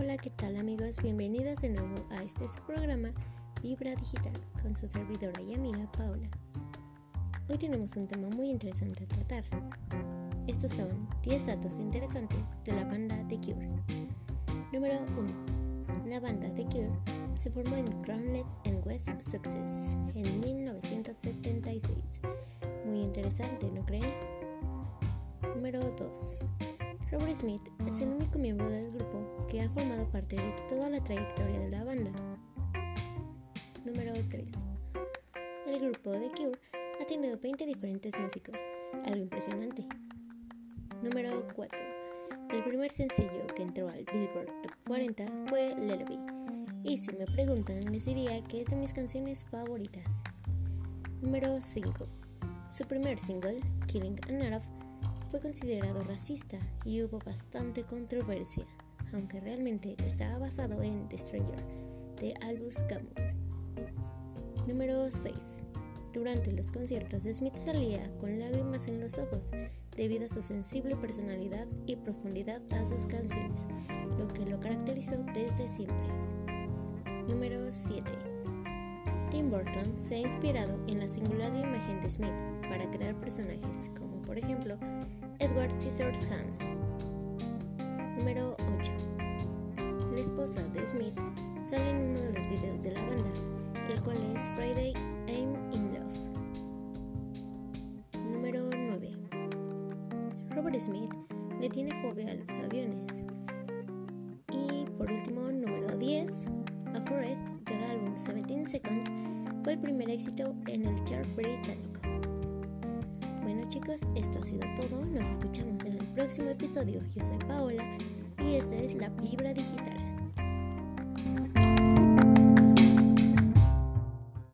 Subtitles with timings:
[0.00, 0.96] Hola, ¿qué tal amigos?
[1.02, 3.10] Bienvenidos de nuevo a este su programa
[3.62, 6.26] Vibra Digital con su servidora y amiga Paola.
[7.50, 9.44] Hoy tenemos un tema muy interesante a tratar.
[10.46, 13.68] Estos son 10 datos interesantes de la banda The Cure.
[14.72, 16.06] Número 1.
[16.06, 16.90] La banda The Cure
[17.36, 22.22] se formó en Crownlet en West Sussex en 1976.
[22.86, 24.14] Muy interesante, ¿no creen?
[25.54, 26.38] Número 2.
[27.10, 31.02] Robert Smith es el único miembro del grupo que ha formado parte de toda la
[31.02, 32.12] trayectoria de la banda.
[33.84, 34.64] Número 3.
[35.66, 36.58] El grupo The Cure
[37.00, 38.60] ha tenido 20 diferentes músicos,
[39.04, 39.84] algo impresionante.
[41.02, 41.78] Número 4.
[42.50, 46.18] El primer sencillo que entró al Billboard Top 40 fue Lullaby,
[46.84, 50.22] y si me preguntan les diría que es de mis canciones favoritas.
[51.20, 52.06] Número 5.
[52.68, 54.62] Su primer single, Killing a Narrow,
[55.30, 58.66] fue considerado racista y hubo bastante controversia,
[59.12, 61.64] aunque realmente estaba basado en The Stranger
[62.20, 63.34] de Albus Camus.
[64.66, 65.62] Número 6.
[66.12, 69.52] Durante los conciertos, Smith salía con lágrimas en los ojos
[69.96, 73.68] debido a su sensible personalidad y profundidad a sus canciones,
[74.18, 76.08] lo que lo caracterizó desde siempre.
[77.28, 78.29] Número 7.
[79.30, 82.34] Tim Burton se ha inspirado en la singular imagen de Smith
[82.68, 84.76] para crear personajes como por ejemplo
[85.38, 86.72] Edward Scissorhands.
[88.18, 88.92] Número 8.
[90.12, 91.14] La esposa de Smith
[91.64, 93.30] sale en uno de los videos de la banda,
[93.88, 94.92] el cual es Friday
[95.28, 96.18] I'm in Love.
[98.32, 99.12] Número 9.
[100.56, 101.12] Robert Smith
[101.60, 103.22] le tiene fobia a los aviones.
[104.52, 106.48] Y por último, número 10.
[106.92, 109.19] A Forest del álbum 17 Seconds
[109.70, 111.90] el primer éxito en el chart británico
[113.70, 115.04] chicos, esto ha sido todo.
[115.06, 117.00] Nos escuchamos en el próximo episodio.
[117.14, 117.84] Yo soy Paola
[118.38, 120.09] y esta es la Vibra Digital.